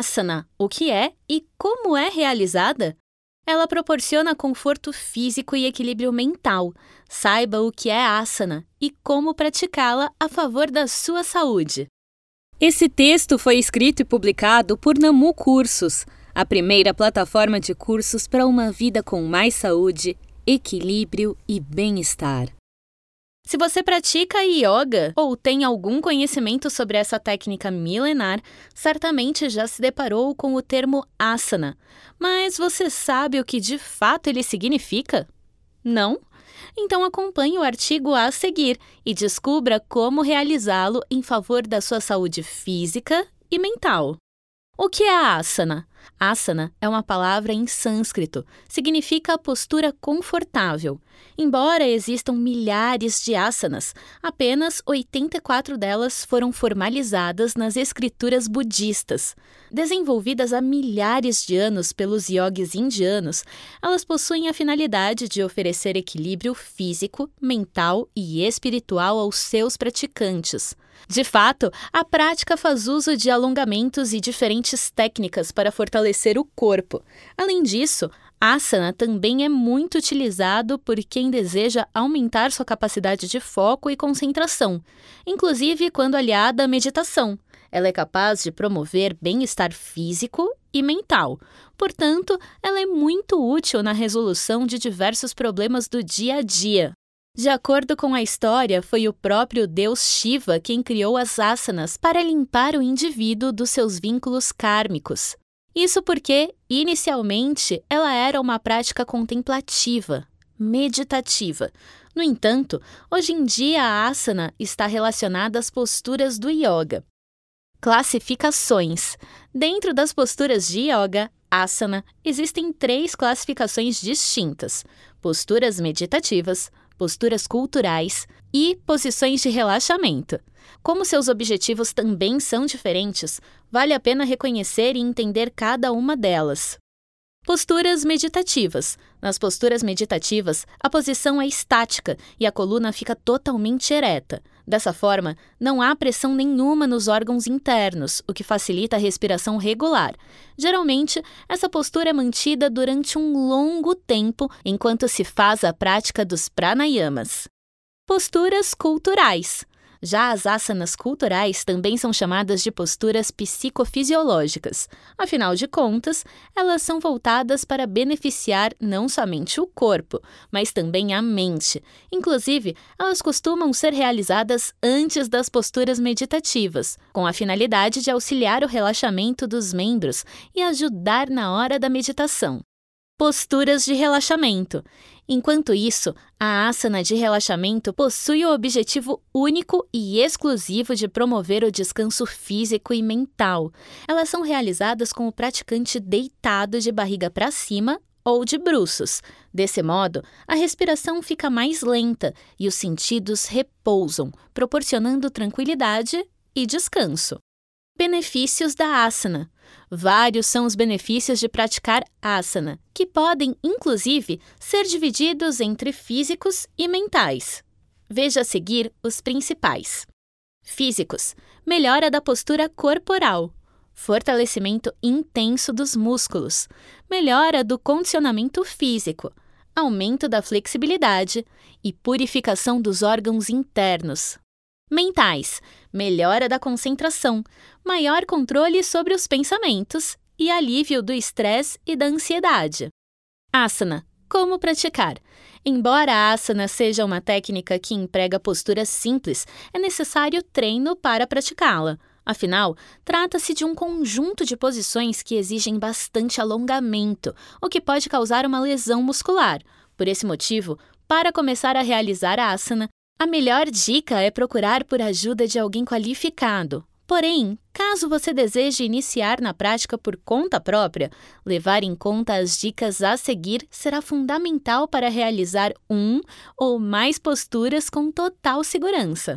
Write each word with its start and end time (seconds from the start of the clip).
Asana, 0.00 0.48
o 0.58 0.66
que 0.66 0.90
é 0.90 1.12
e 1.28 1.44
como 1.58 1.94
é 1.94 2.08
realizada? 2.08 2.96
Ela 3.46 3.68
proporciona 3.68 4.34
conforto 4.34 4.94
físico 4.94 5.54
e 5.54 5.66
equilíbrio 5.66 6.10
mental. 6.10 6.72
Saiba 7.06 7.60
o 7.60 7.70
que 7.70 7.90
é 7.90 8.06
asana 8.06 8.66
e 8.80 8.94
como 9.04 9.34
praticá-la 9.34 10.10
a 10.18 10.26
favor 10.26 10.70
da 10.70 10.86
sua 10.86 11.22
saúde. 11.22 11.86
Esse 12.58 12.88
texto 12.88 13.38
foi 13.38 13.58
escrito 13.58 14.00
e 14.00 14.04
publicado 14.04 14.78
por 14.78 14.98
Namu 14.98 15.34
Cursos, 15.34 16.06
a 16.34 16.46
primeira 16.46 16.94
plataforma 16.94 17.60
de 17.60 17.74
cursos 17.74 18.26
para 18.26 18.46
uma 18.46 18.72
vida 18.72 19.02
com 19.02 19.20
mais 19.24 19.54
saúde, 19.54 20.16
equilíbrio 20.46 21.36
e 21.46 21.60
bem-estar. 21.60 22.48
Se 23.46 23.56
você 23.56 23.82
pratica 23.82 24.44
yoga 24.44 25.12
ou 25.16 25.36
tem 25.36 25.64
algum 25.64 26.00
conhecimento 26.00 26.70
sobre 26.70 26.96
essa 26.96 27.18
técnica 27.18 27.70
milenar, 27.70 28.40
certamente 28.74 29.48
já 29.48 29.66
se 29.66 29.80
deparou 29.80 30.34
com 30.34 30.54
o 30.54 30.62
termo 30.62 31.04
asana. 31.18 31.76
Mas 32.18 32.56
você 32.56 32.88
sabe 32.88 33.40
o 33.40 33.44
que 33.44 33.58
de 33.58 33.78
fato 33.78 34.28
ele 34.28 34.42
significa? 34.42 35.28
Não? 35.82 36.20
Então 36.76 37.02
acompanhe 37.02 37.58
o 37.58 37.62
artigo 37.62 38.14
a 38.14 38.30
seguir 38.30 38.78
e 39.04 39.14
descubra 39.14 39.80
como 39.80 40.22
realizá-lo 40.22 41.00
em 41.10 41.22
favor 41.22 41.66
da 41.66 41.80
sua 41.80 42.00
saúde 42.00 42.42
física 42.42 43.26
e 43.50 43.58
mental. 43.58 44.16
O 44.78 44.88
que 44.88 45.02
é 45.02 45.14
a 45.14 45.36
asana? 45.36 45.88
Asana 46.18 46.72
é 46.80 46.88
uma 46.88 47.02
palavra 47.02 47.52
em 47.52 47.66
sânscrito, 47.66 48.44
significa 48.68 49.38
postura 49.38 49.94
confortável. 50.00 51.00
Embora 51.36 51.86
existam 51.86 52.32
milhares 52.32 53.22
de 53.22 53.34
asanas, 53.34 53.94
apenas 54.22 54.82
84 54.84 55.78
delas 55.78 56.24
foram 56.24 56.52
formalizadas 56.52 57.54
nas 57.54 57.76
escrituras 57.76 58.46
budistas. 58.46 59.34
Desenvolvidas 59.70 60.52
há 60.52 60.60
milhares 60.60 61.44
de 61.44 61.56
anos 61.56 61.92
pelos 61.92 62.28
yogis 62.28 62.74
indianos, 62.74 63.44
elas 63.82 64.04
possuem 64.04 64.48
a 64.48 64.54
finalidade 64.54 65.28
de 65.28 65.42
oferecer 65.42 65.96
equilíbrio 65.96 66.54
físico, 66.54 67.30
mental 67.40 68.08
e 68.14 68.44
espiritual 68.46 69.18
aos 69.18 69.36
seus 69.36 69.76
praticantes. 69.76 70.76
De 71.08 71.24
fato, 71.24 71.70
a 71.92 72.04
prática 72.04 72.56
faz 72.56 72.86
uso 72.86 73.16
de 73.16 73.30
alongamentos 73.30 74.12
e 74.12 74.20
diferentes 74.20 74.90
técnicas 74.90 75.50
para 75.50 75.72
fortalecer 75.72 76.38
o 76.38 76.44
corpo. 76.44 77.02
Além 77.36 77.62
disso, 77.62 78.10
asana 78.40 78.92
também 78.92 79.44
é 79.44 79.48
muito 79.48 79.98
utilizado 79.98 80.78
por 80.78 80.96
quem 81.04 81.30
deseja 81.30 81.86
aumentar 81.92 82.52
sua 82.52 82.64
capacidade 82.64 83.28
de 83.28 83.40
foco 83.40 83.90
e 83.90 83.96
concentração, 83.96 84.82
inclusive 85.26 85.90
quando 85.90 86.14
aliada 86.14 86.64
à 86.64 86.68
meditação. 86.68 87.38
Ela 87.72 87.88
é 87.88 87.92
capaz 87.92 88.42
de 88.42 88.50
promover 88.50 89.16
bem-estar 89.20 89.72
físico 89.72 90.48
e 90.72 90.82
mental. 90.82 91.38
Portanto, 91.76 92.38
ela 92.62 92.80
é 92.80 92.86
muito 92.86 93.40
útil 93.40 93.82
na 93.82 93.92
resolução 93.92 94.66
de 94.66 94.78
diversos 94.78 95.32
problemas 95.32 95.88
do 95.88 96.02
dia 96.02 96.36
a 96.36 96.42
dia. 96.42 96.92
De 97.36 97.48
acordo 97.48 97.96
com 97.96 98.12
a 98.12 98.22
história, 98.22 98.82
foi 98.82 99.06
o 99.06 99.12
próprio 99.12 99.66
deus 99.66 100.00
Shiva 100.00 100.58
quem 100.58 100.82
criou 100.82 101.16
as 101.16 101.38
asanas 101.38 101.96
para 101.96 102.22
limpar 102.22 102.74
o 102.74 102.82
indivíduo 102.82 103.52
dos 103.52 103.70
seus 103.70 103.98
vínculos 104.00 104.50
kármicos. 104.50 105.36
Isso 105.74 106.02
porque, 106.02 106.52
inicialmente, 106.68 107.82
ela 107.88 108.12
era 108.12 108.40
uma 108.40 108.58
prática 108.58 109.04
contemplativa, 109.04 110.26
meditativa. 110.58 111.70
No 112.14 112.22
entanto, 112.22 112.82
hoje 113.08 113.32
em 113.32 113.44
dia 113.44 113.82
a 113.82 114.08
asana 114.08 114.52
está 114.58 114.86
relacionada 114.86 115.58
às 115.58 115.70
posturas 115.70 116.38
do 116.38 116.50
yoga. 116.50 117.04
Classificações. 117.80 119.16
Dentro 119.54 119.94
das 119.94 120.12
posturas 120.12 120.66
de 120.66 120.90
yoga, 120.90 121.30
asana, 121.48 122.04
existem 122.24 122.72
três 122.72 123.14
classificações 123.14 124.00
distintas: 124.00 124.84
posturas 125.22 125.78
meditativas, 125.78 126.70
posturas 127.00 127.46
culturais 127.46 128.28
e 128.52 128.78
posições 128.84 129.40
de 129.40 129.48
relaxamento. 129.48 130.38
Como 130.82 131.02
seus 131.02 131.28
objetivos 131.28 131.94
também 131.94 132.38
são 132.38 132.66
diferentes, 132.66 133.40
vale 133.72 133.94
a 133.94 133.98
pena 133.98 134.22
reconhecer 134.22 134.96
e 134.96 135.00
entender 135.00 135.50
cada 135.56 135.92
uma 135.92 136.14
delas. 136.14 136.76
Posturas 137.46 138.04
meditativas. 138.04 138.98
Nas 139.22 139.38
posturas 139.38 139.82
meditativas, 139.82 140.66
a 140.78 140.90
posição 140.90 141.40
é 141.40 141.46
estática 141.46 142.18
e 142.38 142.46
a 142.46 142.52
coluna 142.52 142.92
fica 142.92 143.16
totalmente 143.16 143.94
ereta. 143.94 144.42
Dessa 144.70 144.92
forma, 144.92 145.36
não 145.58 145.82
há 145.82 145.96
pressão 145.96 146.32
nenhuma 146.32 146.86
nos 146.86 147.08
órgãos 147.08 147.48
internos, 147.48 148.22
o 148.28 148.32
que 148.32 148.44
facilita 148.44 148.94
a 148.94 149.00
respiração 149.00 149.56
regular. 149.56 150.14
Geralmente, 150.56 151.20
essa 151.48 151.68
postura 151.68 152.10
é 152.10 152.12
mantida 152.12 152.70
durante 152.70 153.18
um 153.18 153.48
longo 153.48 153.96
tempo 153.96 154.48
enquanto 154.64 155.08
se 155.08 155.24
faz 155.24 155.64
a 155.64 155.72
prática 155.72 156.24
dos 156.24 156.48
pranayamas. 156.48 157.48
Posturas 158.06 158.72
culturais. 158.72 159.64
Já 160.02 160.30
as 160.30 160.46
asanas 160.46 160.96
culturais 160.96 161.62
também 161.62 161.96
são 161.96 162.12
chamadas 162.12 162.62
de 162.62 162.70
posturas 162.70 163.30
psicofisiológicas. 163.30 164.88
Afinal 165.18 165.54
de 165.54 165.68
contas, 165.68 166.24
elas 166.56 166.80
são 166.80 166.98
voltadas 166.98 167.64
para 167.64 167.86
beneficiar 167.86 168.72
não 168.80 169.08
somente 169.08 169.60
o 169.60 169.66
corpo, 169.66 170.20
mas 170.50 170.72
também 170.72 171.12
a 171.12 171.20
mente. 171.20 171.82
Inclusive, 172.10 172.74
elas 172.98 173.20
costumam 173.20 173.72
ser 173.72 173.92
realizadas 173.92 174.72
antes 174.82 175.28
das 175.28 175.50
posturas 175.50 176.00
meditativas, 176.00 176.96
com 177.12 177.26
a 177.26 177.32
finalidade 177.32 178.00
de 178.00 178.10
auxiliar 178.10 178.64
o 178.64 178.68
relaxamento 178.68 179.46
dos 179.46 179.72
membros 179.72 180.24
e 180.54 180.62
ajudar 180.62 181.28
na 181.28 181.52
hora 181.52 181.78
da 181.78 181.90
meditação 181.90 182.62
posturas 183.20 183.84
de 183.84 183.92
relaxamento. 183.92 184.82
Enquanto 185.28 185.74
isso, 185.74 186.14
a 186.38 186.68
asana 186.68 187.02
de 187.02 187.14
relaxamento 187.14 187.92
possui 187.92 188.46
o 188.46 188.54
objetivo 188.54 189.22
único 189.34 189.86
e 189.92 190.22
exclusivo 190.22 190.96
de 190.96 191.06
promover 191.06 191.62
o 191.62 191.70
descanso 191.70 192.24
físico 192.24 192.94
e 192.94 193.02
mental. 193.02 193.70
Elas 194.08 194.30
são 194.30 194.40
realizadas 194.40 195.12
com 195.12 195.28
o 195.28 195.32
praticante 195.32 196.00
deitado 196.00 196.80
de 196.80 196.90
barriga 196.90 197.30
para 197.30 197.50
cima 197.50 198.00
ou 198.24 198.42
de 198.42 198.56
bruços. 198.56 199.20
Desse 199.52 199.82
modo, 199.82 200.24
a 200.48 200.54
respiração 200.54 201.20
fica 201.20 201.50
mais 201.50 201.82
lenta 201.82 202.32
e 202.58 202.66
os 202.66 202.74
sentidos 202.74 203.44
repousam, 203.44 204.32
proporcionando 204.54 205.28
tranquilidade 205.28 206.24
e 206.56 206.64
descanso. 206.64 207.36
Benefícios 208.00 208.74
da 208.74 209.04
asana. 209.04 209.52
Vários 209.90 210.46
são 210.46 210.64
os 210.64 210.74
benefícios 210.74 211.38
de 211.38 211.50
praticar 211.50 212.02
asana, 212.22 212.80
que 212.94 213.04
podem, 213.04 213.54
inclusive, 213.62 214.40
ser 214.58 214.84
divididos 214.84 215.60
entre 215.60 215.92
físicos 215.92 216.66
e 216.78 216.88
mentais. 216.88 217.62
Veja 218.08 218.40
a 218.40 218.44
seguir 218.44 218.90
os 219.02 219.20
principais. 219.20 220.06
Físicos: 220.62 221.34
melhora 221.66 222.10
da 222.10 222.22
postura 222.22 222.70
corporal, 222.70 223.52
fortalecimento 223.92 224.90
intenso 225.02 225.70
dos 225.70 225.94
músculos, 225.94 226.68
melhora 227.10 227.62
do 227.62 227.78
condicionamento 227.78 228.64
físico, 228.64 229.30
aumento 229.76 230.26
da 230.26 230.40
flexibilidade 230.40 231.44
e 231.84 231.92
purificação 231.92 232.80
dos 232.80 233.02
órgãos 233.02 233.50
internos. 233.50 234.38
Mentais: 234.90 235.62
melhora 235.92 236.48
da 236.48 236.58
concentração, 236.58 237.44
maior 237.84 238.26
controle 238.26 238.82
sobre 238.82 239.14
os 239.14 239.26
pensamentos 239.26 240.16
e 240.38 240.50
alívio 240.50 241.00
do 241.02 241.12
estresse 241.12 241.78
e 241.86 241.94
da 241.94 242.06
ansiedade. 242.06 242.88
Asana: 243.52 244.04
como 244.28 244.58
praticar? 244.58 245.16
Embora 245.64 246.12
a 246.12 246.32
asana 246.32 246.66
seja 246.68 247.04
uma 247.04 247.20
técnica 247.20 247.78
que 247.78 247.94
emprega 247.94 248.40
posturas 248.40 248.88
simples, 248.88 249.46
é 249.72 249.78
necessário 249.78 250.42
treino 250.42 250.96
para 250.96 251.26
praticá-la. 251.26 251.98
Afinal, 252.24 252.76
trata-se 253.04 253.52
de 253.54 253.64
um 253.64 253.74
conjunto 253.74 254.44
de 254.44 254.56
posições 254.56 255.22
que 255.22 255.34
exigem 255.34 255.78
bastante 255.78 256.40
alongamento, 256.40 257.34
o 257.60 257.68
que 257.68 257.80
pode 257.80 258.08
causar 258.08 258.46
uma 258.46 258.60
lesão 258.60 259.02
muscular. 259.02 259.60
Por 259.96 260.06
esse 260.06 260.24
motivo, 260.24 260.78
para 261.08 261.32
começar 261.32 261.76
a 261.76 261.82
realizar 261.82 262.38
a 262.38 262.52
asana, 262.52 262.88
a 263.20 263.26
melhor 263.26 263.66
dica 263.66 264.18
é 264.18 264.30
procurar 264.30 264.82
por 264.82 265.02
ajuda 265.02 265.46
de 265.46 265.58
alguém 265.58 265.84
qualificado. 265.84 266.82
Porém, 267.06 267.58
caso 267.70 268.08
você 268.08 268.32
deseje 268.32 268.82
iniciar 268.82 269.42
na 269.42 269.52
prática 269.52 269.98
por 269.98 270.16
conta 270.16 270.58
própria, 270.58 271.10
levar 271.44 271.84
em 271.84 271.94
conta 271.94 272.36
as 272.36 272.58
dicas 272.58 273.02
a 273.02 273.18
seguir 273.18 273.68
será 273.70 274.00
fundamental 274.00 274.88
para 274.88 275.10
realizar 275.10 275.74
um 275.90 276.22
ou 276.56 276.78
mais 276.78 277.18
posturas 277.18 277.90
com 277.90 278.10
total 278.10 278.64
segurança. 278.64 279.36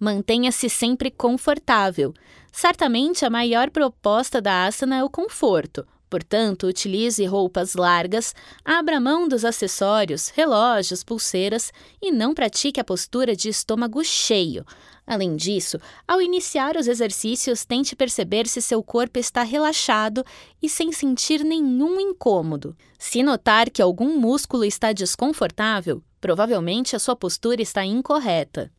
Mantenha-se 0.00 0.68
sempre 0.68 1.08
confortável. 1.08 2.12
Certamente 2.50 3.24
a 3.24 3.30
maior 3.30 3.70
proposta 3.70 4.42
da 4.42 4.66
asana 4.66 4.96
é 4.96 5.04
o 5.04 5.08
conforto, 5.08 5.86
Portanto, 6.12 6.66
utilize 6.66 7.24
roupas 7.24 7.74
largas, 7.74 8.34
abra 8.62 9.00
mão 9.00 9.26
dos 9.26 9.46
acessórios, 9.46 10.28
relógios, 10.28 11.02
pulseiras 11.02 11.72
e 12.02 12.12
não 12.12 12.34
pratique 12.34 12.78
a 12.78 12.84
postura 12.84 13.34
de 13.34 13.48
estômago 13.48 14.04
cheio. 14.04 14.62
Além 15.06 15.34
disso, 15.36 15.78
ao 16.06 16.20
iniciar 16.20 16.76
os 16.76 16.86
exercícios, 16.86 17.64
tente 17.64 17.96
perceber 17.96 18.46
se 18.46 18.60
seu 18.60 18.82
corpo 18.82 19.18
está 19.18 19.42
relaxado 19.42 20.22
e 20.62 20.68
sem 20.68 20.92
sentir 20.92 21.42
nenhum 21.42 21.98
incômodo. 21.98 22.76
Se 22.98 23.22
notar 23.22 23.70
que 23.70 23.80
algum 23.80 24.18
músculo 24.18 24.66
está 24.66 24.92
desconfortável, 24.92 26.02
provavelmente 26.20 26.94
a 26.94 26.98
sua 26.98 27.16
postura 27.16 27.62
está 27.62 27.86
incorreta. 27.86 28.70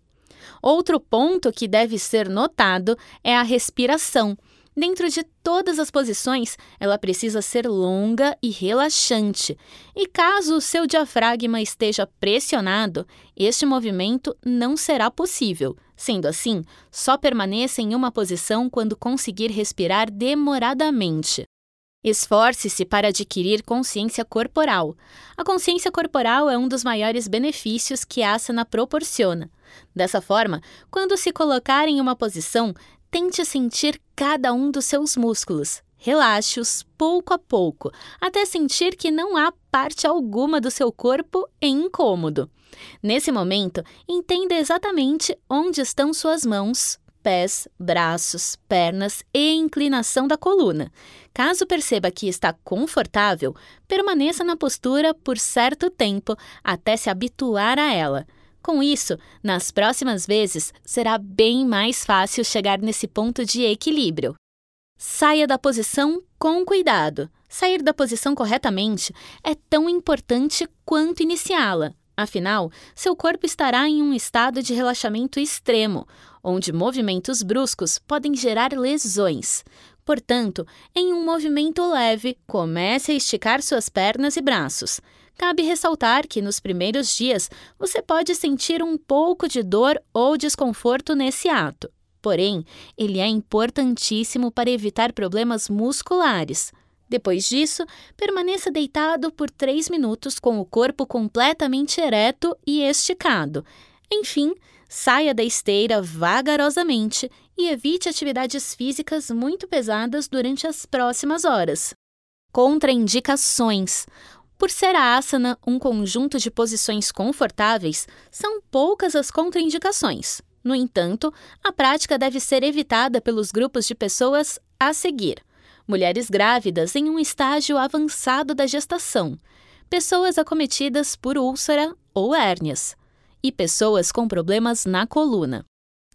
Outro 0.62 1.00
ponto 1.00 1.52
que 1.52 1.68
deve 1.68 1.98
ser 1.98 2.30
notado 2.30 2.96
é 3.24 3.36
a 3.36 3.42
respiração. 3.42 4.38
Dentro 4.76 5.08
de 5.08 5.24
todas 5.44 5.78
as 5.78 5.92
posições, 5.92 6.58
ela 6.80 6.98
precisa 6.98 7.42
ser 7.42 7.68
longa 7.68 8.36
e 8.42 8.50
relaxante. 8.50 9.58
E 9.96 10.08
caso 10.08 10.56
o 10.56 10.62
seu 10.62 10.88
diafragma 10.88 11.62
esteja 11.62 12.08
pressionado, 12.20 13.06
este 13.38 13.66
movimento 13.66 14.36
não 14.44 14.76
será 14.76 15.12
possível. 15.12 15.78
Sendo 15.96 16.26
assim, 16.26 16.64
só 16.92 17.18
permaneça 17.18 17.82
em 17.82 17.94
uma 17.94 18.12
posição 18.12 18.68
quando 18.68 18.98
conseguir 18.98 19.52
respirar 19.52 20.12
demoradamente. 20.12 21.44
Esforce-se 22.04 22.84
para 22.84 23.08
adquirir 23.08 23.64
consciência 23.64 24.26
corporal. 24.26 24.98
A 25.38 25.44
consciência 25.44 25.90
corporal 25.90 26.50
é 26.50 26.58
um 26.58 26.68
dos 26.68 26.84
maiores 26.84 27.30
benefícios 27.30 28.04
que 28.04 28.22
a 28.22 28.34
asana 28.34 28.66
proporciona. 28.66 29.50
Dessa 29.96 30.20
forma, 30.20 30.62
quando 30.92 31.16
se 31.16 31.32
colocar 31.32 31.88
em 31.88 32.02
uma 32.02 32.14
posição, 32.14 32.74
Tente 33.14 33.46
sentir 33.46 34.02
cada 34.16 34.52
um 34.54 34.72
dos 34.72 34.86
seus 34.86 35.16
músculos. 35.16 35.84
Relaxe-os 35.98 36.82
pouco 36.98 37.32
a 37.32 37.38
pouco, 37.38 37.92
até 38.20 38.44
sentir 38.44 38.96
que 38.96 39.12
não 39.12 39.38
há 39.38 39.54
parte 39.70 40.08
alguma 40.08 40.60
do 40.60 40.72
seu 40.72 40.92
corpo 40.92 41.48
em 41.62 41.84
incômodo. 41.84 42.50
Nesse 43.04 43.32
momento, 43.32 43.84
entenda 44.10 44.56
exatamente 44.56 45.38
onde 45.48 45.80
estão 45.80 46.12
suas 46.12 46.44
mãos, 46.44 46.98
pés, 47.22 47.68
braços, 47.80 48.58
pernas 48.68 49.24
e 49.32 49.54
inclinação 49.54 50.28
da 50.28 50.36
coluna. 50.36 50.92
Caso 51.32 51.68
perceba 51.68 52.10
que 52.10 52.28
está 52.28 52.52
confortável, 52.64 53.56
permaneça 53.88 54.44
na 54.44 54.58
postura 54.58 55.14
por 55.14 55.38
certo 55.38 55.92
tempo 55.92 56.36
até 56.64 56.98
se 56.98 57.12
habituar 57.12 57.78
a 57.78 57.94
ela. 57.94 58.26
Com 58.64 58.82
isso, 58.82 59.18
nas 59.44 59.72
próximas 59.72 60.26
vezes 60.26 60.74
será 60.86 61.18
bem 61.18 61.66
mais 61.68 62.06
fácil 62.06 62.46
chegar 62.46 62.80
nesse 62.80 63.10
ponto 63.10 63.46
de 63.46 63.64
equilíbrio. 63.64 64.36
Saia 64.98 65.46
da 65.46 65.58
posição 65.58 66.24
com 66.40 66.64
cuidado. 66.64 67.30
Sair 67.50 67.84
da 67.84 67.94
posição 67.94 68.34
corretamente 68.34 69.14
é 69.44 69.54
tão 69.54 69.90
importante 69.90 70.66
quanto 70.86 71.22
iniciá-la. 71.22 71.94
Afinal, 72.16 72.72
seu 72.96 73.16
corpo 73.18 73.46
estará 73.46 73.90
em 73.90 74.02
um 74.02 74.14
estado 74.14 74.64
de 74.64 74.74
relaxamento 74.74 75.42
extremo, 75.42 76.08
onde 76.42 76.72
movimentos 76.72 77.44
bruscos 77.44 78.00
podem 78.00 78.34
gerar 78.34 78.72
lesões. 78.72 79.66
Portanto, 80.06 80.66
em 80.96 81.14
um 81.14 81.24
movimento 81.24 81.86
leve, 81.90 82.38
comece 82.46 83.12
a 83.12 83.16
esticar 83.16 83.62
suas 83.62 83.90
pernas 83.90 84.36
e 84.36 84.42
braços. 84.42 85.00
Cabe 85.38 85.64
ressaltar 85.64 86.28
que 86.28 86.42
nos 86.42 86.60
primeiros 86.60 87.16
dias 87.16 87.50
você 87.80 88.02
pode 88.02 88.36
sentir 88.36 88.84
um 88.84 88.98
pouco 88.98 89.48
de 89.48 89.64
dor 89.64 90.02
ou 90.14 90.38
desconforto 90.38 91.16
nesse 91.16 91.50
ato. 91.50 91.90
Porém, 92.22 92.66
ele 92.98 93.20
é 93.20 93.28
importantíssimo 93.28 94.52
para 94.52 94.70
evitar 94.70 95.12
problemas 95.12 95.68
musculares. 95.68 96.72
Depois 97.10 97.48
disso, 97.48 97.86
permaneça 98.16 98.72
deitado 98.72 99.32
por 99.32 99.50
3 99.50 99.90
minutos 99.90 100.40
com 100.40 100.60
o 100.60 100.66
corpo 100.66 101.06
completamente 101.06 102.00
ereto 102.00 102.56
e 102.66 102.82
esticado. 102.82 103.66
Enfim, 104.12 104.54
saia 104.94 105.34
da 105.34 105.44
esteira 105.44 106.04
vagarosamente 106.04 107.30
e 107.58 107.68
evite 107.70 108.08
atividades 108.08 108.76
físicas 108.76 109.32
muito 109.32 109.68
pesadas 109.68 110.28
durante 110.28 110.68
as 110.68 110.86
próximas 110.86 111.46
horas. 111.46 111.96
Contraindicações. 112.52 114.06
Por 114.56 114.70
ser 114.70 114.96
a 114.96 115.18
asana 115.18 115.58
um 115.66 115.80
conjunto 115.80 116.38
de 116.38 116.52
posições 116.52 117.12
confortáveis, 117.12 118.08
são 118.30 118.62
poucas 118.70 119.16
as 119.16 119.32
contraindicações. 119.32 120.44
No 120.64 120.76
entanto, 120.76 121.34
a 121.64 121.72
prática 121.74 122.16
deve 122.16 122.40
ser 122.40 122.62
evitada 122.64 123.20
pelos 123.20 123.52
grupos 123.52 123.88
de 123.88 123.96
pessoas 123.96 124.60
a 124.80 124.94
seguir: 124.94 125.44
mulheres 125.88 126.30
grávidas 126.30 126.96
em 126.96 127.10
um 127.10 127.18
estágio 127.18 127.80
avançado 127.80 128.54
da 128.54 128.68
gestação, 128.68 129.40
pessoas 129.90 130.38
acometidas 130.38 131.16
por 131.16 131.36
úlcera 131.36 131.96
ou 132.14 132.36
hérnias, 132.36 132.96
e 133.44 133.52
pessoas 133.52 134.12
com 134.12 134.28
problemas 134.28 134.86
na 134.86 135.06
coluna. 135.06 135.66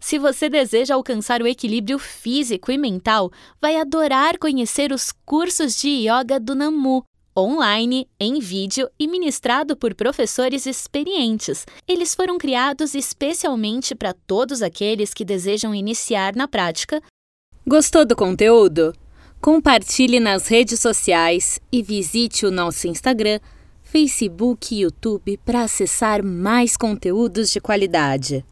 Se 0.01 0.17
você 0.17 0.49
deseja 0.49 0.95
alcançar 0.95 1.41
o 1.41 1.47
equilíbrio 1.47 1.99
físico 1.99 2.71
e 2.71 2.77
mental, 2.77 3.31
vai 3.61 3.75
adorar 3.75 4.37
conhecer 4.37 4.93
os 4.93 5.11
cursos 5.25 5.77
de 5.79 5.89
yoga 5.89 6.39
do 6.39 6.55
Namu, 6.55 7.03
online, 7.37 8.07
em 8.19 8.39
vídeo 8.39 8.89
e 8.97 9.07
ministrado 9.07 9.75
por 9.75 9.93
professores 9.93 10.65
experientes. 10.65 11.65
Eles 11.87 12.15
foram 12.15 12.37
criados 12.37 12.95
especialmente 12.95 13.93
para 13.93 14.13
todos 14.13 14.61
aqueles 14.61 15.13
que 15.13 15.25
desejam 15.25 15.75
iniciar 15.75 16.35
na 16.35 16.47
prática. 16.47 17.01
Gostou 17.67 18.05
do 18.05 18.15
conteúdo? 18.15 18.93
Compartilhe 19.41 20.19
nas 20.19 20.47
redes 20.47 20.79
sociais 20.79 21.59
e 21.71 21.81
visite 21.81 22.45
o 22.45 22.51
nosso 22.51 22.87
Instagram, 22.87 23.39
Facebook 23.91 24.75
e 24.75 24.81
YouTube 24.81 25.39
para 25.43 25.63
acessar 25.63 26.21
mais 26.21 26.77
conteúdos 26.77 27.49
de 27.49 27.59
qualidade. 27.59 28.45